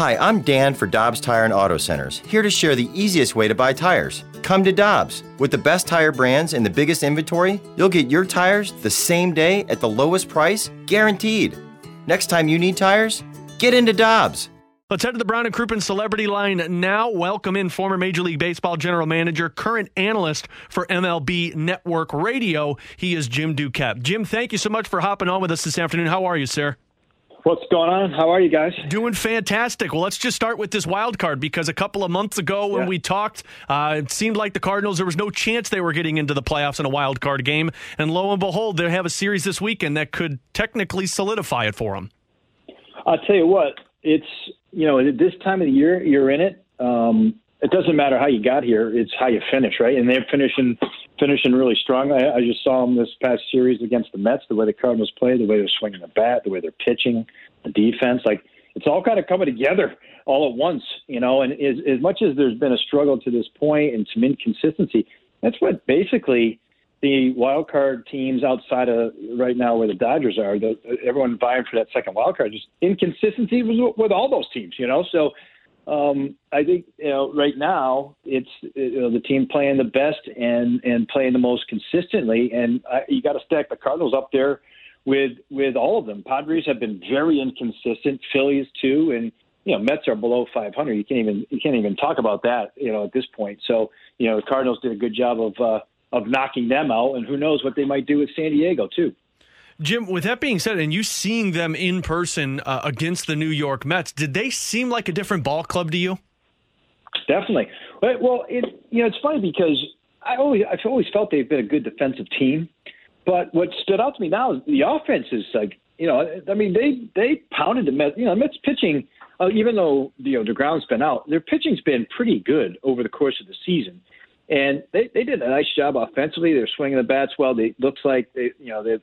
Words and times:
Hi, 0.00 0.16
I'm 0.16 0.40
Dan 0.40 0.72
for 0.72 0.86
Dobbs 0.86 1.20
Tire 1.20 1.44
and 1.44 1.52
Auto 1.52 1.76
Centers, 1.76 2.20
here 2.20 2.40
to 2.40 2.48
share 2.48 2.74
the 2.74 2.88
easiest 2.94 3.36
way 3.36 3.48
to 3.48 3.54
buy 3.54 3.74
tires. 3.74 4.24
Come 4.40 4.64
to 4.64 4.72
Dobbs. 4.72 5.22
With 5.38 5.50
the 5.50 5.58
best 5.58 5.86
tire 5.86 6.10
brands 6.10 6.54
and 6.54 6.64
the 6.64 6.70
biggest 6.70 7.02
inventory, 7.02 7.60
you'll 7.76 7.90
get 7.90 8.10
your 8.10 8.24
tires 8.24 8.72
the 8.80 8.88
same 8.88 9.34
day 9.34 9.64
at 9.68 9.80
the 9.80 9.88
lowest 9.90 10.26
price, 10.30 10.70
guaranteed. 10.86 11.54
Next 12.06 12.28
time 12.28 12.48
you 12.48 12.58
need 12.58 12.78
tires, 12.78 13.22
get 13.58 13.74
into 13.74 13.92
Dobbs. 13.92 14.48
Let's 14.88 15.04
head 15.04 15.12
to 15.12 15.18
the 15.18 15.24
Brown 15.26 15.44
and 15.44 15.54
Crouppen 15.54 15.82
Celebrity 15.82 16.26
Line 16.26 16.80
now. 16.80 17.10
Welcome 17.10 17.54
in 17.54 17.68
former 17.68 17.98
Major 17.98 18.22
League 18.22 18.38
Baseball 18.38 18.78
general 18.78 19.06
manager, 19.06 19.50
current 19.50 19.90
analyst 19.98 20.48
for 20.70 20.86
MLB 20.86 21.54
Network 21.54 22.14
Radio. 22.14 22.78
He 22.96 23.14
is 23.14 23.28
Jim 23.28 23.54
Duquette. 23.54 24.02
Jim, 24.02 24.24
thank 24.24 24.52
you 24.52 24.56
so 24.58 24.70
much 24.70 24.88
for 24.88 25.00
hopping 25.00 25.28
on 25.28 25.42
with 25.42 25.50
us 25.50 25.62
this 25.62 25.78
afternoon. 25.78 26.06
How 26.06 26.24
are 26.24 26.38
you, 26.38 26.46
sir? 26.46 26.78
What's 27.42 27.62
going 27.70 27.88
on? 27.88 28.10
How 28.12 28.28
are 28.30 28.40
you 28.40 28.50
guys? 28.50 28.72
Doing 28.88 29.14
fantastic. 29.14 29.92
Well, 29.92 30.02
let's 30.02 30.18
just 30.18 30.36
start 30.36 30.58
with 30.58 30.70
this 30.72 30.86
wild 30.86 31.18
card 31.18 31.40
because 31.40 31.68
a 31.70 31.72
couple 31.72 32.04
of 32.04 32.10
months 32.10 32.36
ago 32.36 32.66
when 32.66 32.82
Yeah. 32.82 32.88
we 32.88 32.98
talked, 32.98 33.44
uh, 33.68 33.94
it 33.98 34.10
seemed 34.10 34.36
like 34.36 34.52
the 34.52 34.60
Cardinals 34.60 34.98
there 34.98 35.06
was 35.06 35.16
no 35.16 35.30
chance 35.30 35.70
they 35.70 35.80
were 35.80 35.94
getting 35.94 36.18
into 36.18 36.34
the 36.34 36.42
playoffs 36.42 36.78
in 36.78 36.84
a 36.86 36.90
wild 36.90 37.20
card 37.20 37.44
game, 37.44 37.70
and 37.96 38.10
lo 38.12 38.30
and 38.32 38.40
behold, 38.40 38.76
they 38.76 38.90
have 38.90 39.06
a 39.06 39.10
series 39.10 39.44
this 39.44 39.58
weekend 39.60 39.96
that 39.96 40.12
could 40.12 40.38
technically 40.52 41.06
solidify 41.06 41.64
it 41.66 41.74
for 41.74 41.94
them. 41.94 42.10
I'll 43.06 43.18
tell 43.18 43.36
you 43.36 43.46
what, 43.46 43.74
it's, 44.02 44.26
you 44.72 44.86
know, 44.86 44.98
at 44.98 45.16
this 45.16 45.32
time 45.42 45.62
of 45.62 45.66
the 45.66 45.72
year, 45.72 46.02
you're 46.02 46.30
in 46.30 46.40
it. 46.42 46.62
Um, 46.78 47.36
it 47.62 47.70
doesn't 47.70 47.96
matter 47.96 48.18
how 48.18 48.26
you 48.26 48.42
got 48.42 48.64
here; 48.64 48.90
it's 48.96 49.12
how 49.18 49.28
you 49.28 49.40
finish, 49.50 49.74
right? 49.80 49.96
And 49.96 50.08
they're 50.08 50.26
finishing, 50.30 50.78
finishing 51.18 51.52
really 51.52 51.76
strong. 51.80 52.12
I, 52.12 52.36
I 52.36 52.40
just 52.40 52.64
saw 52.64 52.84
them 52.84 52.96
this 52.96 53.10
past 53.22 53.42
series 53.50 53.82
against 53.82 54.12
the 54.12 54.18
Mets. 54.18 54.44
The 54.48 54.54
way 54.54 54.66
the 54.66 54.72
Cardinals 54.72 55.12
play, 55.18 55.36
the 55.36 55.46
way 55.46 55.58
they're 55.58 55.68
swinging 55.78 56.00
the 56.00 56.08
bat, 56.08 56.42
the 56.44 56.50
way 56.50 56.60
they're 56.60 56.70
pitching, 56.72 57.26
the 57.64 57.70
defense, 57.70 58.22
like 58.24 58.42
it's 58.74 58.86
all 58.86 59.02
kind 59.02 59.18
of 59.18 59.26
coming 59.26 59.46
together 59.46 59.96
all 60.26 60.50
at 60.50 60.56
once, 60.56 60.82
you 61.06 61.20
know. 61.20 61.42
And 61.42 61.52
as, 61.54 61.76
as 61.86 62.00
much 62.00 62.22
as 62.22 62.36
there's 62.36 62.58
been 62.58 62.72
a 62.72 62.78
struggle 62.78 63.18
to 63.18 63.30
this 63.30 63.46
point 63.58 63.94
and 63.94 64.08
some 64.12 64.24
inconsistency, 64.24 65.06
that's 65.42 65.56
what 65.60 65.84
basically 65.86 66.60
the 67.02 67.32
wild 67.32 67.70
card 67.70 68.06
teams 68.06 68.44
outside 68.44 68.88
of 68.88 69.12
right 69.36 69.56
now 69.56 69.76
where 69.76 69.88
the 69.88 69.94
Dodgers 69.94 70.38
are, 70.38 70.58
the, 70.58 70.76
everyone 71.04 71.38
vying 71.38 71.64
for 71.70 71.78
that 71.78 71.88
second 71.92 72.14
wild 72.14 72.36
card, 72.36 72.52
just 72.52 72.68
inconsistency 72.82 73.62
with, 73.62 73.96
with 73.96 74.12
all 74.12 74.28
those 74.28 74.48
teams, 74.52 74.74
you 74.78 74.86
know. 74.86 75.04
So 75.10 75.30
um, 75.86 76.36
I 76.52 76.64
think 76.64 76.86
you 76.98 77.08
know 77.08 77.32
right 77.32 77.56
now 77.56 78.16
it's 78.24 78.48
you 78.74 79.00
know, 79.00 79.10
the 79.10 79.20
team 79.20 79.46
playing 79.50 79.78
the 79.78 79.84
best 79.84 80.20
and 80.36 80.82
and 80.84 81.08
playing 81.08 81.32
the 81.32 81.38
most 81.38 81.66
consistently, 81.68 82.52
and 82.52 82.82
I, 82.90 83.00
you 83.08 83.22
got 83.22 83.32
to 83.32 83.40
stack 83.46 83.68
the 83.68 83.76
Cardinals 83.76 84.14
up 84.14 84.30
there 84.32 84.60
with 85.04 85.32
with 85.50 85.76
all 85.76 85.98
of 85.98 86.06
them. 86.06 86.22
Padres 86.26 86.64
have 86.66 86.80
been 86.80 87.00
very 87.10 87.40
inconsistent, 87.40 88.20
Phillies 88.32 88.66
too, 88.80 89.12
and 89.12 89.32
you 89.64 89.76
know 89.76 89.82
Mets 89.82 90.06
are 90.06 90.14
below 90.14 90.46
500. 90.52 90.92
You 90.92 91.04
can't 91.04 91.20
even 91.20 91.46
you 91.50 91.60
can't 91.60 91.76
even 91.76 91.96
talk 91.96 92.18
about 92.18 92.42
that 92.42 92.72
you 92.76 92.92
know 92.92 93.04
at 93.04 93.12
this 93.12 93.26
point. 93.34 93.60
So 93.66 93.90
you 94.18 94.28
know 94.28 94.36
the 94.36 94.42
Cardinals 94.42 94.78
did 94.82 94.92
a 94.92 94.96
good 94.96 95.14
job 95.14 95.40
of 95.40 95.54
uh, 95.60 95.80
of 96.12 96.26
knocking 96.26 96.68
them 96.68 96.90
out, 96.90 97.14
and 97.14 97.26
who 97.26 97.36
knows 97.36 97.64
what 97.64 97.74
they 97.74 97.84
might 97.84 98.06
do 98.06 98.18
with 98.18 98.30
San 98.36 98.50
Diego 98.50 98.88
too. 98.94 99.14
Jim, 99.80 100.06
with 100.06 100.24
that 100.24 100.40
being 100.40 100.58
said, 100.58 100.78
and 100.78 100.92
you 100.92 101.02
seeing 101.02 101.52
them 101.52 101.74
in 101.74 102.02
person 102.02 102.60
uh, 102.60 102.82
against 102.84 103.26
the 103.26 103.34
New 103.34 103.48
York 103.48 103.86
Mets, 103.86 104.12
did 104.12 104.34
they 104.34 104.50
seem 104.50 104.90
like 104.90 105.08
a 105.08 105.12
different 105.12 105.42
ball 105.42 105.64
club 105.64 105.90
to 105.92 105.96
you? 105.96 106.18
Definitely. 107.26 107.68
Well, 108.02 108.44
it 108.48 108.64
you 108.90 109.02
know 109.02 109.06
it's 109.08 109.16
funny 109.22 109.40
because 109.40 109.78
I 110.22 110.36
always 110.36 110.62
I've 110.70 110.78
always 110.84 111.06
felt 111.12 111.30
they've 111.30 111.48
been 111.48 111.60
a 111.60 111.68
good 111.68 111.84
defensive 111.84 112.26
team, 112.38 112.68
but 113.26 113.54
what 113.54 113.68
stood 113.82 114.00
out 114.00 114.16
to 114.16 114.20
me 114.20 114.28
now 114.28 114.54
is 114.54 114.60
the 114.66 114.82
offense 114.86 115.26
is 115.32 115.44
like 115.54 115.78
you 115.98 116.06
know 116.06 116.40
I 116.48 116.54
mean 116.54 116.72
they 116.72 117.08
they 117.14 117.42
pounded 117.50 117.86
the 117.86 117.92
Mets. 117.92 118.16
You 118.16 118.26
know 118.26 118.34
Mets 118.34 118.56
pitching, 118.64 119.06
uh, 119.38 119.48
even 119.50 119.76
though 119.76 120.12
you 120.18 120.38
know 120.38 120.44
Degrom's 120.44 120.86
been 120.86 121.02
out, 121.02 121.28
their 121.28 121.40
pitching's 121.40 121.80
been 121.80 122.06
pretty 122.14 122.40
good 122.40 122.78
over 122.82 123.02
the 123.02 123.08
course 123.08 123.36
of 123.40 123.46
the 123.46 123.54
season, 123.66 124.00
and 124.48 124.82
they 124.92 125.10
they 125.12 125.24
did 125.24 125.42
a 125.42 125.48
nice 125.48 125.68
job 125.76 125.96
offensively. 125.96 126.52
They're 126.52 126.68
swinging 126.76 126.98
the 126.98 127.04
bats 127.04 127.32
well. 127.38 127.54
They 127.54 127.74
looks 127.78 128.00
like 128.04 128.32
they 128.34 128.52
you 128.58 128.68
know 128.68 128.82
they 128.82 128.98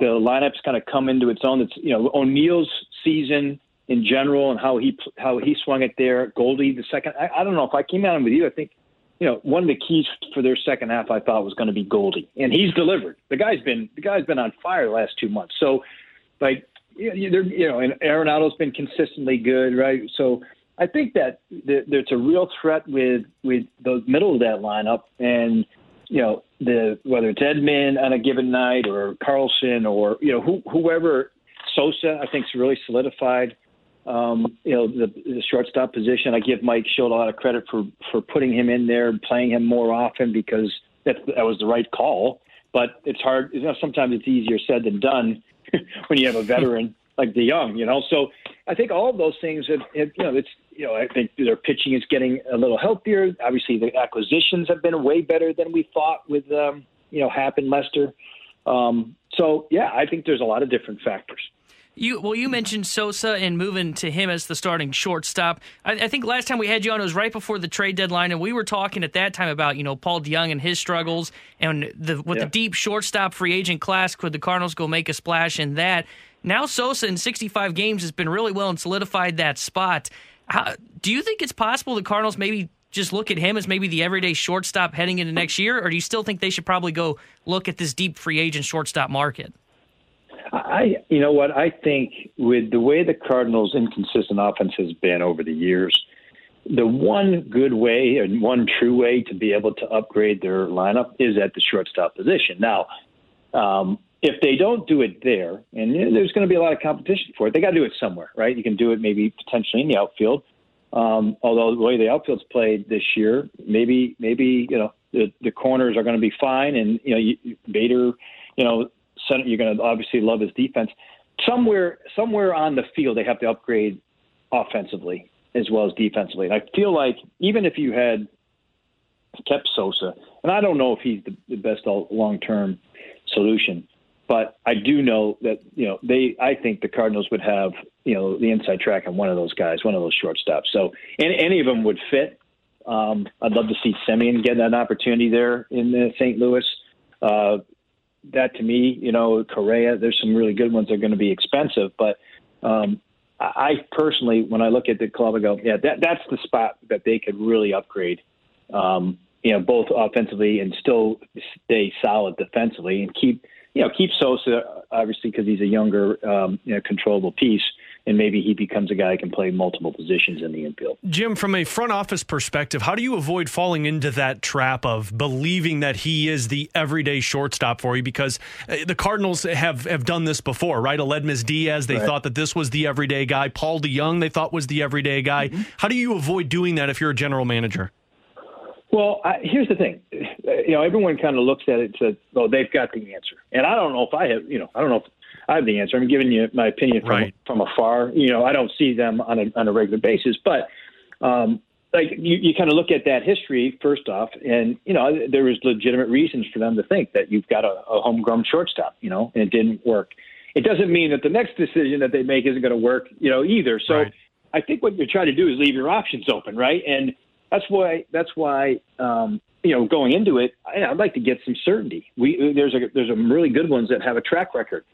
the 0.00 0.06
lineup's 0.06 0.60
kind 0.64 0.76
of 0.76 0.82
come 0.86 1.08
into 1.08 1.28
its 1.28 1.42
own. 1.44 1.60
It's 1.60 1.72
you 1.76 1.90
know 1.90 2.10
O'Neill's 2.14 2.70
season 3.04 3.60
in 3.88 4.04
general 4.04 4.50
and 4.50 4.58
how 4.58 4.78
he 4.78 4.98
how 5.18 5.38
he 5.38 5.54
swung 5.64 5.82
it 5.82 5.92
there. 5.98 6.32
Goldie 6.36 6.74
the 6.74 6.84
second. 6.90 7.12
I, 7.20 7.28
I 7.40 7.44
don't 7.44 7.54
know 7.54 7.64
if 7.64 7.74
I 7.74 7.82
came 7.82 8.04
on 8.04 8.24
with 8.24 8.32
you. 8.32 8.46
I 8.46 8.50
think 8.50 8.72
you 9.18 9.26
know 9.26 9.40
one 9.42 9.62
of 9.62 9.68
the 9.68 9.78
keys 9.86 10.06
for 10.34 10.42
their 10.42 10.56
second 10.56 10.90
half 10.90 11.10
I 11.10 11.20
thought 11.20 11.44
was 11.44 11.54
going 11.54 11.68
to 11.68 11.72
be 11.72 11.84
Goldie, 11.84 12.28
and 12.36 12.52
he's 12.52 12.72
delivered. 12.74 13.16
The 13.28 13.36
guy's 13.36 13.60
been 13.60 13.88
the 13.94 14.02
guy's 14.02 14.24
been 14.24 14.38
on 14.38 14.52
fire 14.62 14.86
the 14.86 14.92
last 14.92 15.12
two 15.20 15.28
months. 15.28 15.54
So 15.60 15.84
like 16.40 16.66
you 16.96 17.30
know, 17.30 17.40
you 17.40 17.68
know 17.68 17.80
and 17.80 17.94
Arenado's 18.02 18.54
been 18.54 18.72
consistently 18.72 19.38
good, 19.38 19.76
right? 19.76 20.02
So. 20.16 20.42
I 20.78 20.86
think 20.86 21.12
that 21.12 21.40
there- 21.50 21.84
there's 21.86 22.10
a 22.10 22.16
real 22.16 22.48
threat 22.58 22.88
with 22.88 23.26
with 23.42 23.66
the 23.84 24.02
middle 24.06 24.32
of 24.32 24.40
that 24.40 24.60
lineup, 24.60 25.02
and 25.18 25.66
you 26.10 26.20
know 26.20 26.42
the 26.60 26.98
whether 27.04 27.30
it's 27.30 27.40
Edman 27.40 27.98
on 28.02 28.12
a 28.12 28.18
given 28.18 28.50
night 28.50 28.86
or 28.86 29.16
Carlson 29.24 29.86
or 29.86 30.18
you 30.20 30.32
know 30.32 30.40
who, 30.42 30.62
whoever 30.70 31.30
Sosa 31.74 32.20
I 32.20 32.30
think's 32.30 32.50
really 32.54 32.78
solidified 32.84 33.56
um, 34.06 34.58
you 34.64 34.74
know 34.74 34.88
the, 34.88 35.06
the 35.24 35.42
shortstop 35.50 35.92
position. 35.92 36.34
I 36.34 36.40
give 36.40 36.62
Mike 36.62 36.84
Shildt 36.98 37.10
a 37.10 37.14
lot 37.14 37.28
of 37.28 37.36
credit 37.36 37.64
for 37.70 37.84
for 38.10 38.20
putting 38.20 38.52
him 38.52 38.68
in 38.68 38.86
there 38.86 39.08
and 39.08 39.22
playing 39.22 39.50
him 39.52 39.64
more 39.64 39.92
often 39.92 40.32
because 40.32 40.72
that 41.04 41.16
that 41.36 41.44
was 41.44 41.58
the 41.58 41.66
right 41.66 41.88
call. 41.92 42.40
But 42.72 43.00
it's 43.04 43.20
hard. 43.20 43.50
You 43.52 43.62
know, 43.62 43.74
sometimes 43.80 44.14
it's 44.14 44.26
easier 44.26 44.58
said 44.66 44.84
than 44.84 45.00
done 45.00 45.42
when 46.08 46.18
you 46.18 46.26
have 46.26 46.36
a 46.36 46.42
veteran 46.42 46.94
like 47.18 47.34
DeJong. 47.34 47.78
You 47.78 47.86
know, 47.86 48.02
so 48.10 48.28
I 48.66 48.74
think 48.74 48.90
all 48.90 49.10
of 49.10 49.18
those 49.18 49.36
things 49.40 49.66
have, 49.68 49.80
have 49.94 50.10
you 50.16 50.24
know 50.24 50.34
it's 50.34 50.48
you 50.80 50.86
know 50.86 50.94
I 50.94 51.06
think 51.12 51.32
their 51.36 51.56
pitching 51.56 51.92
is 51.92 52.02
getting 52.08 52.40
a 52.50 52.56
little 52.56 52.78
healthier. 52.78 53.36
Obviously, 53.44 53.78
the 53.78 53.94
acquisitions 53.94 54.66
have 54.68 54.80
been 54.80 55.02
way 55.04 55.20
better 55.20 55.52
than 55.52 55.72
we 55.72 55.86
thought 55.92 56.20
with 56.26 56.50
um, 56.50 56.86
you 57.10 57.20
know 57.20 57.28
Happ 57.28 57.58
and 57.58 57.68
Lester. 57.68 58.14
Um, 58.64 59.14
so 59.34 59.66
yeah, 59.70 59.90
I 59.92 60.06
think 60.06 60.24
there's 60.24 60.40
a 60.40 60.44
lot 60.44 60.62
of 60.62 60.70
different 60.70 61.02
factors. 61.02 61.40
You 61.96 62.18
well, 62.22 62.34
you 62.34 62.48
mentioned 62.48 62.86
Sosa 62.86 63.32
and 63.34 63.58
moving 63.58 63.92
to 63.94 64.10
him 64.10 64.30
as 64.30 64.46
the 64.46 64.54
starting 64.54 64.90
shortstop. 64.90 65.60
I, 65.84 65.92
I 65.92 66.08
think 66.08 66.24
last 66.24 66.48
time 66.48 66.56
we 66.56 66.66
had 66.66 66.82
you 66.86 66.92
on 66.92 67.00
it 67.00 67.02
was 67.02 67.14
right 67.14 67.32
before 67.32 67.58
the 67.58 67.68
trade 67.68 67.96
deadline, 67.96 68.32
and 68.32 68.40
we 68.40 68.54
were 68.54 68.64
talking 68.64 69.04
at 69.04 69.12
that 69.12 69.34
time 69.34 69.50
about 69.50 69.76
you 69.76 69.82
know 69.82 69.96
Paul 69.96 70.22
DeJong 70.22 70.50
and 70.50 70.62
his 70.62 70.78
struggles, 70.78 71.30
and 71.60 71.92
the 71.94 72.22
with 72.22 72.38
Yeah. 72.38 72.44
the 72.44 72.50
deep 72.50 72.72
shortstop 72.72 73.34
free 73.34 73.52
agent 73.52 73.82
class, 73.82 74.16
could 74.16 74.32
the 74.32 74.38
Cardinals 74.38 74.74
go 74.74 74.88
make 74.88 75.10
a 75.10 75.12
splash 75.12 75.60
in 75.60 75.74
that? 75.74 76.06
Now 76.42 76.64
Sosa 76.64 77.06
in 77.06 77.18
65 77.18 77.74
games 77.74 78.00
has 78.00 78.12
been 78.12 78.28
really 78.28 78.52
well 78.52 78.70
and 78.70 78.80
solidified 78.80 79.36
that 79.36 79.58
spot. 79.58 80.08
How, 80.50 80.74
do 81.00 81.12
you 81.12 81.22
think 81.22 81.42
it's 81.42 81.52
possible 81.52 81.94
the 81.94 82.02
Cardinals 82.02 82.36
maybe 82.36 82.68
just 82.90 83.12
look 83.12 83.30
at 83.30 83.38
him 83.38 83.56
as 83.56 83.68
maybe 83.68 83.86
the 83.86 84.02
everyday 84.02 84.32
shortstop 84.32 84.94
heading 84.94 85.20
into 85.20 85.32
next 85.32 85.58
year, 85.58 85.80
or 85.80 85.88
do 85.88 85.94
you 85.94 86.00
still 86.00 86.24
think 86.24 86.40
they 86.40 86.50
should 86.50 86.66
probably 86.66 86.90
go 86.90 87.18
look 87.46 87.68
at 87.68 87.78
this 87.78 87.94
deep 87.94 88.18
free 88.18 88.40
agent 88.40 88.64
shortstop 88.64 89.10
market? 89.10 89.54
I, 90.52 90.96
you 91.08 91.20
know 91.20 91.30
what, 91.30 91.52
I 91.52 91.70
think 91.70 92.12
with 92.36 92.72
the 92.72 92.80
way 92.80 93.04
the 93.04 93.14
Cardinals' 93.14 93.76
inconsistent 93.76 94.40
offense 94.40 94.72
has 94.78 94.92
been 94.94 95.22
over 95.22 95.44
the 95.44 95.52
years, 95.52 95.96
the 96.66 96.86
one 96.86 97.42
good 97.42 97.72
way 97.72 98.18
and 98.18 98.42
one 98.42 98.66
true 98.80 98.96
way 98.96 99.22
to 99.22 99.34
be 99.34 99.52
able 99.52 99.72
to 99.74 99.86
upgrade 99.86 100.42
their 100.42 100.66
lineup 100.66 101.14
is 101.20 101.36
at 101.38 101.54
the 101.54 101.60
shortstop 101.60 102.16
position. 102.16 102.56
Now, 102.58 102.86
um, 103.54 104.00
if 104.22 104.40
they 104.42 104.56
don't 104.56 104.86
do 104.86 105.00
it 105.00 105.22
there, 105.22 105.62
and 105.72 105.94
there's 106.14 106.32
going 106.32 106.46
to 106.46 106.48
be 106.48 106.54
a 106.54 106.60
lot 106.60 106.72
of 106.72 106.80
competition 106.80 107.32
for 107.36 107.48
it, 107.48 107.54
they 107.54 107.60
got 107.60 107.70
to 107.70 107.76
do 107.76 107.84
it 107.84 107.92
somewhere, 107.98 108.30
right? 108.36 108.56
You 108.56 108.62
can 108.62 108.76
do 108.76 108.92
it 108.92 109.00
maybe 109.00 109.32
potentially 109.44 109.82
in 109.82 109.88
the 109.88 109.96
outfield. 109.96 110.42
Um, 110.92 111.36
although 111.42 111.74
the 111.74 111.80
way 111.80 111.96
the 111.96 112.08
outfield's 112.08 112.42
played 112.50 112.88
this 112.88 113.02
year, 113.16 113.48
maybe 113.64 114.16
maybe 114.18 114.66
you 114.68 114.76
know 114.76 114.92
the 115.12 115.32
the 115.40 115.50
corners 115.50 115.96
are 115.96 116.02
going 116.02 116.16
to 116.16 116.20
be 116.20 116.32
fine, 116.40 116.76
and 116.76 117.00
you 117.04 117.14
know 117.14 117.20
you, 117.20 117.56
Bader, 117.70 118.12
you 118.56 118.64
know, 118.64 118.90
center, 119.28 119.44
you're 119.44 119.58
going 119.58 119.76
to 119.76 119.82
obviously 119.82 120.20
love 120.20 120.40
his 120.40 120.50
defense. 120.56 120.90
Somewhere 121.48 121.98
somewhere 122.16 122.54
on 122.54 122.74
the 122.74 122.82
field, 122.94 123.16
they 123.16 123.24
have 123.24 123.38
to 123.40 123.48
upgrade 123.48 124.00
offensively. 124.52 125.30
as 125.54 125.70
well 125.70 125.86
as 125.86 125.92
defensively. 125.94 126.46
And 126.46 126.54
I 126.54 126.62
feel 126.74 126.94
like 126.94 127.16
even 127.38 127.64
if 127.64 127.78
you 127.78 127.92
had 127.92 128.28
kept 129.46 129.68
Sosa, 129.74 130.14
and 130.42 130.52
I 130.52 130.60
don't 130.60 130.78
know 130.78 130.92
if 130.92 131.00
he's 131.00 131.22
the, 131.24 131.36
the 131.48 131.56
best 131.56 131.82
long 131.86 132.38
term 132.40 132.78
solution, 133.32 133.86
but 134.30 134.60
I 134.64 134.74
do 134.74 135.02
know 135.02 135.38
that 135.42 135.58
you 135.74 135.88
know 135.88 135.98
they. 136.04 136.36
I 136.40 136.54
think 136.54 136.82
the 136.82 136.88
Cardinals 136.88 137.26
would 137.32 137.40
have 137.40 137.72
you 138.04 138.14
know 138.14 138.38
the 138.38 138.52
inside 138.52 138.78
track 138.78 139.08
on 139.08 139.16
one 139.16 139.28
of 139.28 139.34
those 139.34 139.52
guys, 139.54 139.84
one 139.84 139.96
of 139.96 140.02
those 140.02 140.16
shortstops. 140.24 140.68
So 140.72 140.92
any, 141.18 141.36
any 141.36 141.58
of 141.58 141.66
them 141.66 141.82
would 141.82 141.98
fit. 142.12 142.38
Um, 142.86 143.26
I'd 143.42 143.50
love 143.50 143.66
to 143.66 143.74
see 143.82 143.92
Semien 144.08 144.44
get 144.44 144.56
an 144.56 144.72
opportunity 144.72 145.30
there 145.30 145.66
in 145.72 145.92
uh, 145.92 146.14
St. 146.14 146.38
Louis. 146.38 146.64
Uh, 147.20 147.58
that 148.32 148.54
to 148.54 148.62
me, 148.62 148.96
you 149.02 149.10
know, 149.10 149.42
Correa. 149.42 149.96
There's 149.98 150.20
some 150.20 150.36
really 150.36 150.54
good 150.54 150.72
ones. 150.72 150.86
They're 150.86 150.96
going 150.96 151.10
to 151.10 151.16
be 151.16 151.32
expensive, 151.32 151.90
but 151.98 152.20
um, 152.62 153.00
I 153.40 153.84
personally, 153.90 154.42
when 154.42 154.62
I 154.62 154.68
look 154.68 154.88
at 154.88 155.00
the 155.00 155.08
club, 155.08 155.34
I 155.34 155.40
go, 155.40 155.58
yeah, 155.60 155.76
that 155.78 156.00
that's 156.00 156.22
the 156.30 156.38
spot 156.44 156.78
that 156.88 157.02
they 157.04 157.18
could 157.18 157.36
really 157.36 157.74
upgrade. 157.74 158.20
Um, 158.72 159.18
you 159.42 159.54
know, 159.54 159.60
both 159.60 159.88
offensively 159.90 160.60
and 160.60 160.72
still 160.78 161.18
stay 161.64 161.92
solid 162.00 162.36
defensively, 162.36 163.02
and 163.02 163.12
keep 163.12 163.44
you 163.74 163.82
know 163.82 163.90
keep 163.96 164.10
Sosa 164.18 164.80
obviously 164.92 165.30
because 165.30 165.46
he's 165.46 165.60
a 165.60 165.66
younger, 165.66 166.18
um, 166.28 166.58
you 166.64 166.74
know, 166.74 166.80
controllable 166.84 167.32
piece 167.32 167.62
and 168.06 168.16
maybe 168.16 168.40
he 168.40 168.54
becomes 168.54 168.90
a 168.90 168.94
guy 168.94 169.12
who 169.12 169.18
can 169.18 169.30
play 169.30 169.50
multiple 169.50 169.92
positions 169.92 170.42
in 170.42 170.52
the 170.52 170.64
infield. 170.64 170.98
Jim, 171.08 171.36
from 171.36 171.54
a 171.54 171.64
front 171.64 171.92
office 171.92 172.24
perspective, 172.24 172.82
how 172.82 172.94
do 172.94 173.02
you 173.02 173.14
avoid 173.14 173.48
falling 173.48 173.84
into 173.84 174.10
that 174.12 174.40
trap 174.40 174.86
of 174.86 175.16
believing 175.16 175.80
that 175.80 175.96
he 175.96 176.28
is 176.28 176.48
the 176.48 176.70
everyday 176.74 177.20
shortstop 177.20 177.80
for 177.80 177.96
you? 177.96 178.02
Because 178.02 178.38
uh, 178.68 178.76
the 178.86 178.94
Cardinals 178.94 179.42
have, 179.42 179.84
have 179.84 180.04
done 180.04 180.24
this 180.24 180.40
before, 180.40 180.80
right? 180.80 180.98
Aledmys 180.98 181.44
Diaz, 181.44 181.86
they 181.86 181.96
right. 181.96 182.06
thought 182.06 182.22
that 182.22 182.34
this 182.34 182.54
was 182.54 182.70
the 182.70 182.86
everyday 182.86 183.26
guy. 183.26 183.48
Paul 183.48 183.80
DeJong, 183.80 184.20
they 184.20 184.30
thought 184.30 184.52
was 184.52 184.66
the 184.66 184.82
everyday 184.82 185.20
guy. 185.20 185.48
Mm-hmm. 185.48 185.62
How 185.76 185.88
do 185.88 185.94
you 185.94 186.14
avoid 186.14 186.48
doing 186.48 186.76
that 186.76 186.88
if 186.88 187.00
you're 187.00 187.10
a 187.10 187.14
general 187.14 187.44
manager? 187.44 187.92
Well, 188.92 189.20
I, 189.24 189.38
here's 189.42 189.68
the 189.68 189.76
thing. 189.76 190.00
You 190.10 190.72
know, 190.72 190.82
everyone 190.82 191.16
kind 191.16 191.36
of 191.36 191.44
looks 191.44 191.64
at 191.68 191.78
it 191.78 191.84
and 191.84 191.96
says, 191.98 192.14
"Oh, 192.34 192.48
they've 192.48 192.70
got 192.72 192.92
the 192.92 193.14
answer." 193.14 193.36
And 193.52 193.64
I 193.64 193.76
don't 193.76 193.92
know 193.92 194.02
if 194.02 194.14
I 194.14 194.26
have. 194.28 194.50
You 194.50 194.58
know, 194.58 194.70
I 194.74 194.80
don't 194.80 194.90
know 194.90 194.96
if 194.96 195.10
I 195.48 195.56
have 195.56 195.66
the 195.66 195.78
answer. 195.78 195.96
I'm 195.96 196.08
giving 196.08 196.32
you 196.32 196.48
my 196.52 196.66
opinion 196.66 197.02
from 197.02 197.10
right. 197.10 197.34
from 197.46 197.60
afar. 197.60 198.10
You 198.14 198.28
know, 198.28 198.44
I 198.44 198.52
don't 198.52 198.70
see 198.76 198.94
them 198.94 199.20
on 199.20 199.38
a 199.38 199.52
on 199.54 199.68
a 199.68 199.72
regular 199.72 199.98
basis, 199.98 200.36
but 200.44 200.68
um, 201.20 201.60
like 201.92 202.10
you, 202.18 202.36
you 202.36 202.54
kind 202.54 202.70
of 202.70 202.76
look 202.76 202.90
at 202.90 203.04
that 203.04 203.22
history 203.22 203.78
first 203.80 204.08
off, 204.08 204.30
and 204.44 204.76
you 204.84 204.94
know 204.94 205.26
there 205.30 205.44
was 205.44 205.58
legitimate 205.62 206.08
reasons 206.08 206.46
for 206.52 206.58
them 206.58 206.76
to 206.76 206.82
think 206.82 207.12
that 207.12 207.30
you've 207.30 207.46
got 207.48 207.64
a, 207.64 207.82
a 207.88 208.00
homegrown 208.00 208.44
shortstop. 208.50 208.96
You 209.00 209.10
know, 209.10 209.30
and 209.34 209.44
it 209.44 209.50
didn't 209.50 209.84
work. 209.86 210.12
It 210.54 210.62
doesn't 210.62 210.90
mean 210.90 211.10
that 211.10 211.22
the 211.22 211.28
next 211.28 211.56
decision 211.56 212.00
that 212.00 212.10
they 212.10 212.24
make 212.24 212.44
isn't 212.46 212.60
going 212.60 212.72
to 212.72 212.76
work. 212.76 213.08
You 213.18 213.30
know, 213.30 213.44
either. 213.44 213.80
So 213.84 213.94
right. 213.94 214.12
I 214.52 214.60
think 214.60 214.82
what 214.82 214.96
you're 214.96 215.06
trying 215.06 215.26
to 215.26 215.34
do 215.34 215.48
is 215.48 215.58
leave 215.58 215.74
your 215.74 215.88
options 215.88 216.28
open, 216.28 216.56
right? 216.56 216.82
And 216.86 217.14
that's 217.50 217.64
why 217.68 218.04
that's 218.12 218.30
why 218.34 218.80
um, 218.98 219.40
you 219.62 219.72
know 219.72 219.86
going 219.86 220.12
into 220.12 220.38
it, 220.38 220.54
I, 220.66 220.84
I'd 220.84 220.96
like 220.96 221.14
to 221.14 221.20
get 221.20 221.38
some 221.44 221.56
certainty. 221.64 222.06
We 222.16 222.52
there's 222.54 222.74
a 222.74 222.80
there's 222.94 223.08
some 223.08 223.30
really 223.30 223.50
good 223.50 223.68
ones 223.68 223.88
that 223.88 224.02
have 224.02 224.16
a 224.16 224.20
track 224.20 224.54
record. 224.54 224.84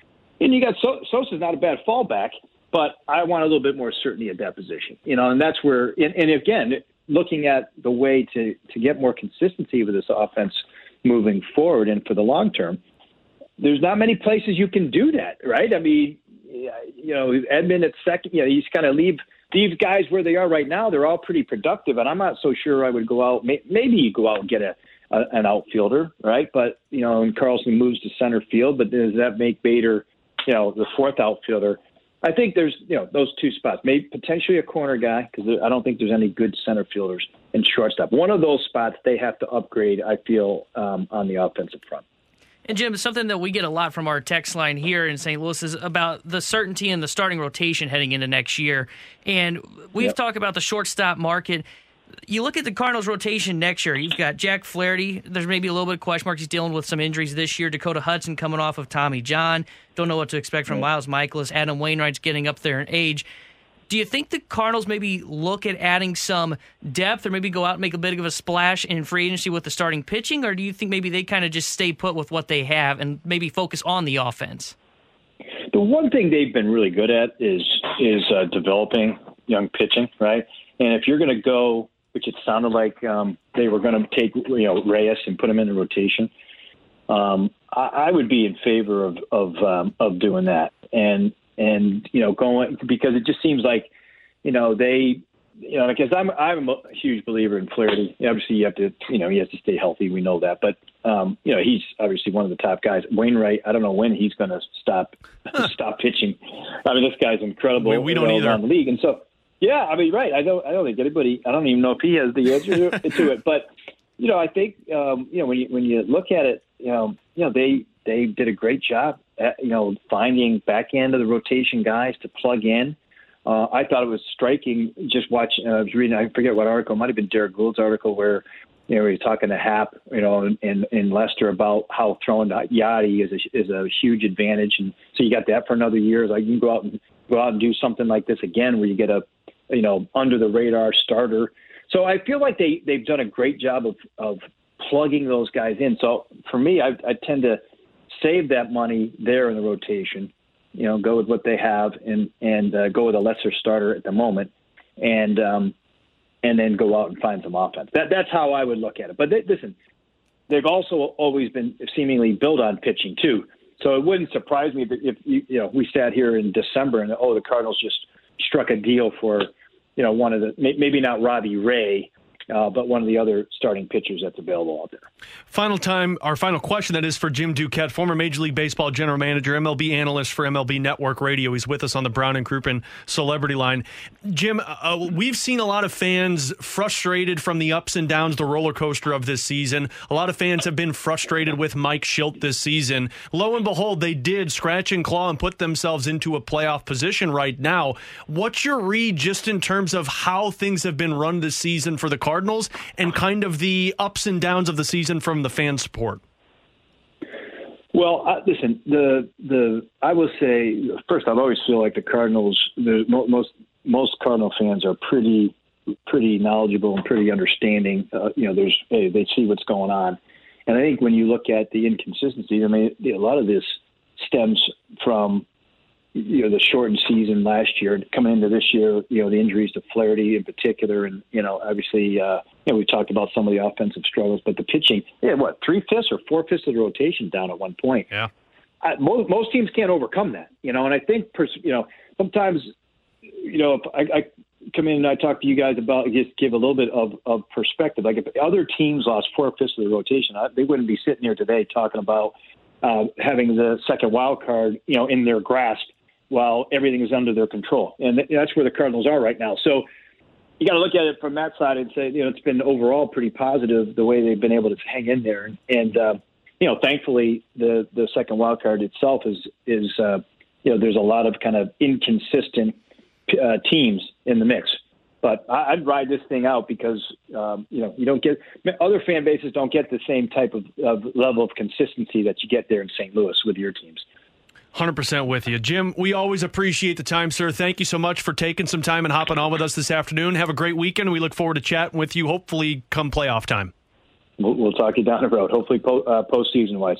And 0.40 0.54
you 0.54 0.60
got 0.60 0.74
so- 0.82 1.00
Sosa's 1.10 1.40
not 1.40 1.54
a 1.54 1.56
bad 1.56 1.78
fallback, 1.88 2.30
but 2.72 2.96
I 3.08 3.24
want 3.24 3.42
a 3.42 3.46
little 3.46 3.62
bit 3.62 3.76
more 3.76 3.92
certainty 4.02 4.28
at 4.28 4.38
that 4.38 4.54
position. 4.54 4.98
You 5.04 5.16
know, 5.16 5.30
and 5.30 5.40
that's 5.40 5.62
where, 5.62 5.94
and, 5.96 6.14
and 6.14 6.30
again, 6.30 6.72
looking 7.08 7.46
at 7.46 7.70
the 7.82 7.90
way 7.90 8.26
to 8.34 8.54
to 8.72 8.80
get 8.80 9.00
more 9.00 9.14
consistency 9.14 9.82
with 9.84 9.94
this 9.94 10.04
offense 10.08 10.52
moving 11.04 11.40
forward 11.54 11.88
and 11.88 12.04
for 12.06 12.14
the 12.14 12.22
long 12.22 12.52
term, 12.52 12.78
there's 13.58 13.80
not 13.80 13.96
many 13.96 14.16
places 14.16 14.58
you 14.58 14.68
can 14.68 14.90
do 14.90 15.12
that, 15.12 15.38
right? 15.44 15.72
I 15.72 15.78
mean, 15.78 16.18
you 16.50 17.14
know, 17.14 17.32
Edman 17.52 17.84
at 17.84 17.92
second, 18.04 18.32
you 18.34 18.42
know, 18.42 18.48
he's 18.48 18.64
kind 18.74 18.86
of 18.86 18.94
leave 18.94 19.18
these 19.56 19.76
guys 19.78 20.04
where 20.10 20.22
they 20.22 20.36
are 20.36 20.48
right 20.48 20.68
now. 20.68 20.90
They're 20.90 21.06
all 21.06 21.18
pretty 21.18 21.42
productive, 21.42 21.98
and 21.98 22.08
I'm 22.08 22.18
not 22.18 22.36
so 22.42 22.54
sure 22.62 22.84
I 22.84 22.90
would 22.90 23.06
go 23.06 23.24
out. 23.24 23.44
Maybe 23.44 23.96
you 23.96 24.12
go 24.12 24.28
out 24.28 24.40
and 24.40 24.48
get 24.48 24.62
a, 24.62 24.76
a 25.10 25.24
an 25.32 25.46
outfielder, 25.46 26.12
right? 26.22 26.48
But 26.52 26.80
you 26.90 27.00
know, 27.00 27.22
and 27.22 27.36
Carlson 27.36 27.76
moves 27.76 28.00
to 28.00 28.08
center 28.18 28.42
field, 28.50 28.78
but 28.78 28.90
does 28.90 29.14
that 29.14 29.38
make 29.38 29.62
Bader? 29.62 30.06
you 30.46 30.54
know, 30.54 30.72
the 30.72 30.86
fourth 30.96 31.20
outfielder. 31.20 31.78
I 32.22 32.32
think 32.32 32.54
there's, 32.54 32.74
you 32.86 32.96
know, 32.96 33.08
those 33.12 33.32
two 33.36 33.50
spots. 33.52 33.82
Maybe 33.84 34.08
potentially 34.10 34.58
a 34.58 34.62
corner 34.62 34.96
guy 34.96 35.28
because 35.30 35.60
I 35.62 35.68
don't 35.68 35.82
think 35.82 35.98
there's 35.98 36.12
any 36.12 36.28
good 36.28 36.56
center 36.64 36.86
fielders 36.92 37.26
and 37.52 37.66
shortstop. 37.66 38.12
One 38.12 38.30
of 38.30 38.40
those 38.40 38.64
spots 38.64 38.96
they 39.04 39.18
have 39.18 39.38
to 39.40 39.46
upgrade. 39.48 40.00
I 40.00 40.16
feel 40.26 40.66
um, 40.74 41.06
on 41.10 41.28
the 41.28 41.36
offensive 41.36 41.80
front. 41.88 42.06
And 42.68 42.76
Jim, 42.76 42.96
something 42.96 43.28
that 43.28 43.38
we 43.38 43.52
get 43.52 43.64
a 43.64 43.70
lot 43.70 43.94
from 43.94 44.08
our 44.08 44.20
text 44.20 44.54
line 44.54 44.76
here 44.76 45.06
in 45.06 45.18
St. 45.18 45.40
Louis 45.40 45.62
is 45.62 45.74
about 45.74 46.20
the 46.24 46.40
certainty 46.40 46.90
in 46.90 47.00
the 47.00 47.08
starting 47.08 47.38
rotation 47.38 47.88
heading 47.88 48.12
into 48.12 48.26
next 48.26 48.58
year. 48.58 48.88
And 49.24 49.60
we've 49.92 50.06
yep. 50.06 50.16
talked 50.16 50.36
about 50.36 50.54
the 50.54 50.60
shortstop 50.60 51.16
market 51.16 51.64
you 52.26 52.42
look 52.42 52.56
at 52.56 52.64
the 52.64 52.72
Cardinals' 52.72 53.06
rotation 53.06 53.58
next 53.58 53.86
year. 53.86 53.94
You've 53.94 54.16
got 54.16 54.36
Jack 54.36 54.64
Flaherty. 54.64 55.20
There's 55.24 55.46
maybe 55.46 55.68
a 55.68 55.72
little 55.72 55.86
bit 55.86 55.94
of 55.94 56.00
question 56.00 56.26
marks. 56.26 56.40
He's 56.40 56.48
dealing 56.48 56.72
with 56.72 56.86
some 56.86 57.00
injuries 57.00 57.34
this 57.34 57.58
year. 57.58 57.70
Dakota 57.70 58.00
Hudson 58.00 58.36
coming 58.36 58.60
off 58.60 58.78
of 58.78 58.88
Tommy 58.88 59.22
John. 59.22 59.66
Don't 59.94 60.08
know 60.08 60.16
what 60.16 60.28
to 60.30 60.36
expect 60.36 60.68
from 60.68 60.80
Miles 60.80 61.06
Mikolas. 61.06 61.52
Adam 61.52 61.78
Wainwright's 61.78 62.18
getting 62.18 62.46
up 62.46 62.60
there 62.60 62.80
in 62.80 62.88
age. 62.90 63.24
Do 63.88 63.96
you 63.96 64.04
think 64.04 64.30
the 64.30 64.40
Cardinals 64.40 64.86
maybe 64.86 65.22
look 65.22 65.64
at 65.64 65.76
adding 65.76 66.16
some 66.16 66.56
depth 66.92 67.24
or 67.24 67.30
maybe 67.30 67.50
go 67.50 67.64
out 67.64 67.74
and 67.74 67.80
make 67.80 67.94
a 67.94 67.98
bit 67.98 68.18
of 68.18 68.24
a 68.24 68.30
splash 68.30 68.84
in 68.84 69.04
free 69.04 69.26
agency 69.26 69.50
with 69.50 69.64
the 69.64 69.70
starting 69.70 70.02
pitching? 70.02 70.44
Or 70.44 70.54
do 70.54 70.62
you 70.62 70.72
think 70.72 70.90
maybe 70.90 71.08
they 71.08 71.22
kind 71.22 71.44
of 71.44 71.50
just 71.50 71.70
stay 71.70 71.92
put 71.92 72.14
with 72.14 72.30
what 72.30 72.48
they 72.48 72.64
have 72.64 73.00
and 73.00 73.20
maybe 73.24 73.48
focus 73.48 73.82
on 73.82 74.04
the 74.04 74.16
offense? 74.16 74.76
The 75.72 75.80
one 75.80 76.10
thing 76.10 76.30
they've 76.30 76.52
been 76.52 76.68
really 76.68 76.90
good 76.90 77.10
at 77.10 77.30
is 77.38 77.62
is 78.00 78.22
uh, 78.34 78.44
developing 78.46 79.18
young 79.46 79.68
pitching, 79.68 80.08
right? 80.18 80.46
And 80.80 80.94
if 80.94 81.06
you're 81.06 81.18
going 81.18 81.34
to 81.34 81.40
go 81.40 81.88
which 82.16 82.26
it 82.26 82.34
sounded 82.46 82.70
like 82.72 83.04
um, 83.04 83.36
they 83.56 83.68
were 83.68 83.78
going 83.78 83.92
to 83.92 84.08
take 84.18 84.34
you 84.34 84.64
know 84.64 84.82
Reyes 84.84 85.18
and 85.26 85.38
put 85.38 85.50
him 85.50 85.58
in 85.58 85.68
the 85.68 85.74
rotation. 85.74 86.30
Um, 87.10 87.50
I, 87.70 88.06
I 88.06 88.10
would 88.10 88.26
be 88.26 88.46
in 88.46 88.56
favor 88.64 89.04
of 89.04 89.18
of 89.30 89.54
um, 89.62 89.94
of 90.00 90.18
doing 90.18 90.46
that, 90.46 90.72
and 90.94 91.34
and 91.58 92.08
you 92.12 92.20
know 92.20 92.32
going 92.32 92.76
because 92.86 93.14
it 93.14 93.24
just 93.26 93.42
seems 93.42 93.62
like 93.62 93.90
you 94.42 94.52
know 94.52 94.74
they 94.74 95.20
you 95.58 95.78
know 95.78 95.88
because 95.88 96.12
I'm 96.14 96.30
I'm 96.32 96.68
a 96.68 96.76
huge 96.92 97.24
believer 97.24 97.58
in 97.58 97.68
Flaherty. 97.68 98.16
Obviously, 98.26 98.56
you 98.56 98.64
have 98.66 98.74
to 98.76 98.92
you 99.08 99.18
know 99.18 99.28
he 99.28 99.38
has 99.38 99.48
to 99.50 99.58
stay 99.58 99.76
healthy. 99.76 100.10
We 100.10 100.20
know 100.20 100.40
that, 100.40 100.58
but 100.60 100.76
um, 101.08 101.38
you 101.44 101.54
know 101.54 101.62
he's 101.62 101.82
obviously 101.98 102.32
one 102.32 102.44
of 102.44 102.50
the 102.50 102.56
top 102.56 102.82
guys. 102.82 103.02
Wainwright, 103.10 103.60
I 103.64 103.72
don't 103.72 103.82
know 103.82 103.92
when 103.92 104.14
he's 104.14 104.34
going 104.34 104.50
to 104.50 104.60
stop 104.80 105.16
stop 105.72 105.98
pitching. 105.98 106.38
I 106.86 106.94
mean, 106.94 107.08
this 107.08 107.18
guy's 107.20 107.40
incredible. 107.42 107.90
We, 107.90 107.98
we 107.98 108.14
don't 108.14 108.30
either. 108.30 108.48
Around 108.48 108.62
the 108.62 108.68
league, 108.68 108.88
and 108.88 108.98
so 109.00 109.22
yeah, 109.60 109.86
I 109.86 109.96
mean, 109.96 110.12
right. 110.12 110.32
I 110.32 110.42
don't. 110.42 110.64
I 110.66 110.72
don't 110.72 110.84
think 110.84 110.98
anybody. 110.98 111.40
I 111.46 111.52
don't 111.52 111.66
even 111.66 111.80
know 111.80 111.92
if 111.92 111.98
he 112.02 112.14
has 112.14 112.34
the 112.34 112.54
answer 112.54 112.90
to 112.90 113.32
it. 113.32 113.44
But 113.44 113.68
you 114.18 114.28
know, 114.28 114.38
I 114.38 114.46
think 114.46 114.76
um, 114.94 115.28
you 115.30 115.38
know 115.38 115.46
when 115.46 115.58
you 115.58 115.66
when 115.70 115.84
you 115.84 116.02
look 116.02 116.30
at 116.30 116.44
it, 116.44 116.62
you 116.78 116.88
know, 116.88 117.16
you 117.34 117.44
know 117.44 117.52
they 117.52 117.86
they 118.06 118.26
did 118.26 118.48
a 118.48 118.52
great 118.52 118.82
job. 118.82 119.18
At, 119.38 119.56
you 119.58 119.68
know, 119.68 119.94
finding 120.08 120.62
back 120.66 120.94
end 120.94 121.14
of 121.14 121.20
the 121.20 121.26
rotation 121.26 121.82
guys 121.82 122.14
to 122.22 122.28
plug 122.28 122.64
in. 122.64 122.96
Uh, 123.44 123.66
I 123.72 123.84
thought 123.84 124.02
it 124.02 124.08
was 124.08 124.22
striking. 124.32 124.94
Just 125.06 125.30
watching. 125.30 125.66
Uh, 125.68 125.72
I 125.72 125.82
was 125.82 125.94
reading. 125.94 126.16
I 126.16 126.28
forget 126.34 126.54
what 126.54 126.66
article. 126.66 126.94
It 126.94 126.98
might 126.98 127.08
have 127.08 127.16
been 127.16 127.28
Derrick 127.28 127.54
Goold's 127.54 127.78
article 127.78 128.16
where 128.16 128.44
you 128.88 128.96
know, 128.96 129.06
he's 129.06 129.18
talking 129.18 129.48
to 129.48 129.58
Happ, 129.58 129.94
you 130.12 130.20
know, 130.20 130.46
in, 130.62 130.84
in 130.92 131.10
Lester 131.10 131.48
about 131.48 131.86
how 131.90 132.18
throwing 132.24 132.50
Yadi 132.50 133.24
is 133.24 133.32
a, 133.32 133.58
is 133.58 133.68
a 133.68 133.88
huge 134.00 134.22
advantage, 134.22 134.76
and 134.78 134.94
so 135.16 135.24
you 135.24 135.30
got 135.30 135.46
that 135.48 135.66
for 135.66 135.74
another 135.74 135.98
year. 135.98 136.28
Like 136.28 136.44
you 136.44 136.52
can 136.52 136.60
go 136.60 136.76
out 136.76 136.84
and 136.84 137.00
go 137.28 137.40
out 137.40 137.50
and 137.50 137.60
do 137.60 137.74
something 137.74 138.06
like 138.06 138.26
this 138.26 138.38
again, 138.44 138.78
where 138.78 138.88
you 138.88 138.96
get 138.96 139.10
a 139.10 139.22
you 139.70 139.82
know, 139.82 140.06
under 140.14 140.38
the 140.38 140.48
radar 140.48 140.92
starter. 140.92 141.52
So 141.90 142.04
I 142.04 142.22
feel 142.24 142.40
like 142.40 142.58
they 142.58 142.82
they've 142.86 143.04
done 143.04 143.20
a 143.20 143.24
great 143.24 143.58
job 143.58 143.86
of 143.86 143.96
of 144.18 144.38
plugging 144.90 145.26
those 145.26 145.50
guys 145.50 145.76
in. 145.80 145.96
So 146.00 146.26
for 146.50 146.58
me, 146.58 146.80
I, 146.80 146.88
I 147.08 147.14
tend 147.22 147.42
to 147.42 147.56
save 148.22 148.48
that 148.50 148.72
money 148.72 149.12
there 149.18 149.50
in 149.50 149.56
the 149.56 149.62
rotation. 149.62 150.32
You 150.72 150.84
know, 150.84 150.98
go 150.98 151.16
with 151.16 151.26
what 151.26 151.42
they 151.44 151.56
have 151.56 151.92
and 152.06 152.30
and 152.40 152.74
uh, 152.74 152.88
go 152.90 153.06
with 153.06 153.14
a 153.14 153.20
lesser 153.20 153.52
starter 153.60 153.94
at 153.94 154.04
the 154.04 154.12
moment, 154.12 154.52
and 154.98 155.38
um, 155.38 155.74
and 156.42 156.58
then 156.58 156.76
go 156.76 157.00
out 157.00 157.08
and 157.08 157.18
find 157.18 157.42
some 157.42 157.54
offense. 157.54 157.90
That 157.94 158.10
that's 158.10 158.28
how 158.30 158.52
I 158.52 158.64
would 158.64 158.78
look 158.78 159.00
at 159.00 159.10
it. 159.10 159.16
But 159.16 159.30
they, 159.30 159.42
listen, 159.42 159.74
they've 160.48 160.66
also 160.66 161.14
always 161.18 161.50
been 161.50 161.78
seemingly 161.94 162.32
built 162.32 162.60
on 162.60 162.76
pitching 162.76 163.16
too. 163.20 163.44
So 163.82 163.94
it 163.94 164.04
wouldn't 164.04 164.32
surprise 164.32 164.74
me 164.74 164.86
if, 164.88 165.16
if 165.16 165.16
you 165.24 165.58
know 165.58 165.70
we 165.72 165.88
sat 165.92 166.12
here 166.12 166.36
in 166.36 166.52
December 166.52 167.02
and 167.02 167.12
oh 167.18 167.34
the 167.34 167.40
Cardinals 167.40 167.78
just 167.80 167.96
struck 168.40 168.70
a 168.70 168.76
deal 168.76 169.12
for, 169.20 169.42
you 169.96 170.02
know, 170.02 170.12
one 170.12 170.32
of 170.32 170.40
the 170.40 170.54
maybe 170.58 171.00
not 171.00 171.22
Robbie 171.22 171.56
Ray, 171.56 172.10
uh, 172.54 172.70
but 172.70 172.86
one 172.86 173.02
of 173.02 173.08
the 173.08 173.18
other 173.18 173.48
starting 173.52 173.88
pitchers 173.88 174.20
that's 174.22 174.38
available 174.38 174.80
out 174.82 174.90
there. 174.92 175.00
Final 175.46 175.78
time, 175.78 176.16
our 176.20 176.36
final 176.36 176.60
question 176.60 176.94
that 176.94 177.04
is 177.04 177.16
for 177.16 177.28
Jim 177.28 177.54
Duquette, 177.54 177.90
former 177.90 178.14
Major 178.14 178.42
League 178.42 178.54
Baseball 178.54 178.92
general 178.92 179.18
manager, 179.18 179.54
MLB 179.54 179.90
analyst 179.90 180.32
for 180.32 180.44
MLB 180.44 180.80
Network 180.80 181.20
Radio. 181.20 181.52
He's 181.54 181.66
with 181.66 181.82
us 181.82 181.96
on 181.96 182.04
the 182.04 182.10
Brown 182.10 182.36
and 182.36 182.46
Crouppen 182.46 182.82
Celebrity 183.06 183.56
Line. 183.56 183.82
Jim, 184.30 184.60
uh, 184.64 185.08
we've 185.10 185.36
seen 185.36 185.58
a 185.58 185.64
lot 185.64 185.82
of 185.82 185.92
fans 185.92 186.52
frustrated 186.60 187.42
from 187.42 187.58
the 187.58 187.72
ups 187.72 187.96
and 187.96 188.08
downs, 188.08 188.36
the 188.36 188.44
roller 188.44 188.72
coaster 188.72 189.12
of 189.12 189.26
this 189.26 189.42
season. 189.42 189.90
A 190.08 190.14
lot 190.14 190.28
of 190.28 190.36
fans 190.36 190.64
have 190.66 190.76
been 190.76 190.92
frustrated 190.92 191.58
with 191.58 191.74
Mike 191.74 192.02
Shildt 192.02 192.40
this 192.40 192.58
season. 192.58 193.10
Lo 193.32 193.56
and 193.56 193.64
behold, 193.64 194.00
they 194.00 194.14
did 194.14 194.52
scratch 194.52 194.92
and 194.92 195.04
claw 195.04 195.30
and 195.30 195.38
put 195.38 195.58
themselves 195.58 196.06
into 196.06 196.36
a 196.36 196.40
playoff 196.40 196.84
position 196.84 197.32
right 197.32 197.58
now. 197.58 197.94
What's 198.28 198.64
your 198.64 198.78
read 198.78 199.16
just 199.16 199.48
in 199.48 199.60
terms 199.60 199.94
of 199.94 200.06
how 200.06 200.52
things 200.52 200.84
have 200.84 200.96
been 200.96 201.12
run 201.12 201.40
this 201.40 201.56
season 201.56 201.96
for 201.96 202.08
the 202.08 202.16
Cardinals? 202.16 202.35
Cardinals 202.36 202.68
and 202.98 203.14
kind 203.14 203.44
of 203.44 203.60
the 203.60 203.94
ups 203.98 204.26
and 204.26 204.42
downs 204.42 204.68
of 204.68 204.76
the 204.76 204.84
season 204.84 205.20
from 205.20 205.42
the 205.42 205.48
fan 205.48 205.78
support? 205.78 206.20
Well, 207.94 208.42
listen, 208.46 208.82
the 208.84 209.30
the 209.38 209.86
I 210.02 210.12
will 210.12 210.28
say 210.38 210.86
first, 211.08 211.26
I 211.26 211.30
always 211.30 211.56
feel 211.66 211.80
like 211.80 211.94
the 211.94 212.02
Cardinals, 212.02 212.58
the 212.76 213.06
most 213.08 213.54
most 213.86 214.18
Cardinal 214.22 214.52
fans 214.58 214.84
are 214.84 214.96
pretty 215.08 215.54
pretty 216.06 216.38
knowledgeable 216.38 216.94
and 216.94 217.06
pretty 217.06 217.30
understanding. 217.30 218.06
Uh, 218.12 218.28
you 218.36 218.46
know, 218.46 218.54
there's 218.54 218.76
hey, 218.90 219.08
they 219.08 219.26
see 219.34 219.46
what's 219.46 219.64
going 219.64 219.90
on, 219.90 220.18
and 220.66 220.76
I 220.76 220.82
think 220.82 221.00
when 221.00 221.14
you 221.14 221.24
look 221.24 221.48
at 221.48 221.70
the 221.70 221.86
inconsistencies, 221.86 222.62
I 222.62 222.66
mean, 222.66 222.94
a 223.02 223.16
lot 223.16 223.38
of 223.38 223.46
this 223.46 223.64
stems 224.26 224.62
from 225.02 225.46
you 226.16 226.42
know 226.42 226.50
the 226.50 226.58
shortened 226.58 226.98
season 227.06 227.44
last 227.44 227.80
year 227.80 228.00
coming 228.14 228.32
into 228.32 228.48
this 228.48 228.72
year 228.72 229.02
you 229.10 229.22
know 229.22 229.28
the 229.28 229.38
injuries 229.38 229.70
to 229.72 229.82
Flaherty 229.92 230.36
in 230.36 230.44
particular 230.44 231.04
and 231.04 231.22
you 231.30 231.42
know 231.42 231.60
obviously 231.62 232.20
uh 232.20 232.40
you 232.64 232.72
know 232.72 232.76
we 232.78 232.86
talked 232.86 233.10
about 233.10 233.28
some 233.34 233.46
of 233.46 233.52
the 233.52 233.62
offensive 233.62 234.02
struggles 234.04 234.40
but 234.44 234.56
the 234.56 234.62
pitching 234.62 235.02
yeah 235.22 235.34
what 235.34 235.58
three 235.64 235.82
fifths 235.90 236.08
or 236.10 236.18
four 236.28 236.44
fifths 236.48 236.66
of 236.66 236.74
the 236.74 236.80
rotation 236.80 237.28
down 237.28 237.50
at 237.50 237.58
one 237.58 237.76
point 237.80 238.06
yeah 238.10 238.28
I, 238.82 238.96
most 238.96 239.28
most 239.28 239.52
teams 239.52 239.68
can't 239.76 239.90
overcome 239.90 240.32
that 240.32 240.48
you 240.62 240.72
know 240.72 240.86
and 240.86 240.94
I 240.94 241.00
think 241.00 241.32
pers- 241.34 241.58
you 241.62 241.70
know 241.70 241.86
sometimes 242.16 242.62
you 243.20 243.58
know 243.58 243.74
if 243.74 243.82
I, 243.94 244.18
I 244.18 244.26
come 244.74 244.88
in 244.88 244.96
and 244.96 245.06
I 245.06 245.14
talk 245.16 245.42
to 245.42 245.46
you 245.46 245.54
guys 245.54 245.76
about 245.78 246.06
just 246.12 246.36
give 246.38 246.52
a 246.52 246.56
little 246.56 246.74
bit 246.74 246.90
of, 246.90 247.12
of 247.24 247.42
perspective. 247.54 248.04
Like 248.04 248.16
if 248.16 248.26
other 248.42 248.64
teams 248.64 249.04
lost 249.06 249.28
four 249.36 249.52
fifths 249.56 249.74
of 249.78 249.84
the 249.84 249.90
rotation, 249.90 250.34
I, 250.34 250.48
they 250.56 250.64
wouldn't 250.64 250.88
be 250.88 250.98
sitting 251.04 251.22
here 251.22 251.36
today 251.36 251.64
talking 251.72 252.00
about 252.00 252.32
uh, 252.82 253.04
having 253.18 253.54
the 253.54 253.78
second 253.86 254.10
wild 254.10 254.44
card, 254.44 254.80
you 254.88 254.96
know, 254.96 255.06
in 255.06 255.24
their 255.24 255.38
grasp 255.38 255.86
while 256.28 256.66
everything 256.72 257.02
is 257.02 257.12
under 257.12 257.34
their 257.34 257.46
control. 257.46 257.94
And 257.98 258.18
that's 258.30 258.54
where 258.56 258.64
the 258.64 258.70
Cardinals 258.70 259.06
are 259.06 259.20
right 259.20 259.38
now. 259.38 259.56
So 259.62 259.84
you 260.58 260.66
got 260.66 260.74
to 260.74 260.80
look 260.80 260.94
at 260.94 261.04
it 261.04 261.16
from 261.20 261.34
that 261.34 261.52
side 261.58 261.76
and 261.76 261.90
say, 261.94 262.10
you 262.10 262.22
know, 262.22 262.30
it's 262.30 262.40
been 262.40 262.62
overall 262.62 263.06
pretty 263.08 263.30
positive 263.30 263.94
the 263.94 264.04
way 264.04 264.22
they've 264.22 264.40
been 264.40 264.52
able 264.52 264.70
to 264.70 264.76
hang 264.86 265.06
in 265.06 265.22
there. 265.22 265.50
And, 265.68 265.96
uh, 265.96 266.14
you 266.60 266.66
know, 266.66 266.78
thankfully 266.82 267.44
the, 267.56 267.86
the 267.94 268.08
second 268.14 268.38
wild 268.38 268.62
card 268.62 268.82
itself 268.82 269.22
is, 269.26 269.36
is, 269.66 269.92
uh, 269.98 270.18
you 270.62 270.72
know, 270.72 270.80
there's 270.80 270.96
a 270.96 271.00
lot 271.00 271.26
of 271.26 271.36
kind 271.42 271.56
of 271.56 271.70
inconsistent 271.78 272.74
uh, 273.32 273.58
teams 273.70 274.02
in 274.24 274.38
the 274.38 274.44
mix. 274.44 274.68
But 275.22 275.44
I'd 275.50 275.84
ride 275.84 276.08
this 276.08 276.20
thing 276.28 276.46
out 276.46 276.68
because 276.68 277.02
um, 277.36 277.66
you 277.70 277.80
know 277.80 277.94
you 277.96 278.04
don't 278.04 278.22
get 278.22 278.38
other 278.80 279.02
fan 279.04 279.24
bases 279.24 279.50
don't 279.50 279.72
get 279.72 279.90
the 279.90 279.98
same 280.06 280.28
type 280.28 280.54
of, 280.54 280.64
of 280.84 281.02
level 281.16 281.42
of 281.42 281.50
consistency 281.56 282.22
that 282.22 282.42
you 282.42 282.48
get 282.48 282.68
there 282.68 282.80
in 282.80 282.88
St. 282.90 283.12
Louis 283.12 283.34
with 283.44 283.56
your 283.56 283.72
teams. 283.72 283.98
100% 284.76 285.26
with 285.26 285.48
you. 285.48 285.58
Jim, 285.58 285.94
we 285.96 286.12
always 286.12 286.42
appreciate 286.42 286.96
the 286.96 287.02
time, 287.02 287.30
sir. 287.30 287.50
Thank 287.50 287.80
you 287.80 287.86
so 287.86 287.98
much 287.98 288.20
for 288.20 288.32
taking 288.32 288.66
some 288.66 288.82
time 288.82 289.04
and 289.04 289.12
hopping 289.12 289.38
on 289.38 289.50
with 289.50 289.62
us 289.62 289.74
this 289.74 289.90
afternoon. 289.90 290.34
Have 290.34 290.50
a 290.50 290.54
great 290.54 290.76
weekend. 290.76 291.10
We 291.12 291.20
look 291.20 291.34
forward 291.34 291.54
to 291.54 291.60
chatting 291.60 291.98
with 291.98 292.14
you, 292.14 292.26
hopefully, 292.26 292.84
come 292.90 293.10
playoff 293.10 293.46
time. 293.46 293.72
We'll, 294.38 294.54
we'll 294.54 294.72
talk 294.72 294.98
you 294.98 295.04
down 295.04 295.22
the 295.22 295.28
road, 295.28 295.50
hopefully 295.50 295.78
po- 295.78 296.02
uh, 296.02 296.24
postseason 296.24 296.76
wise. 296.76 296.98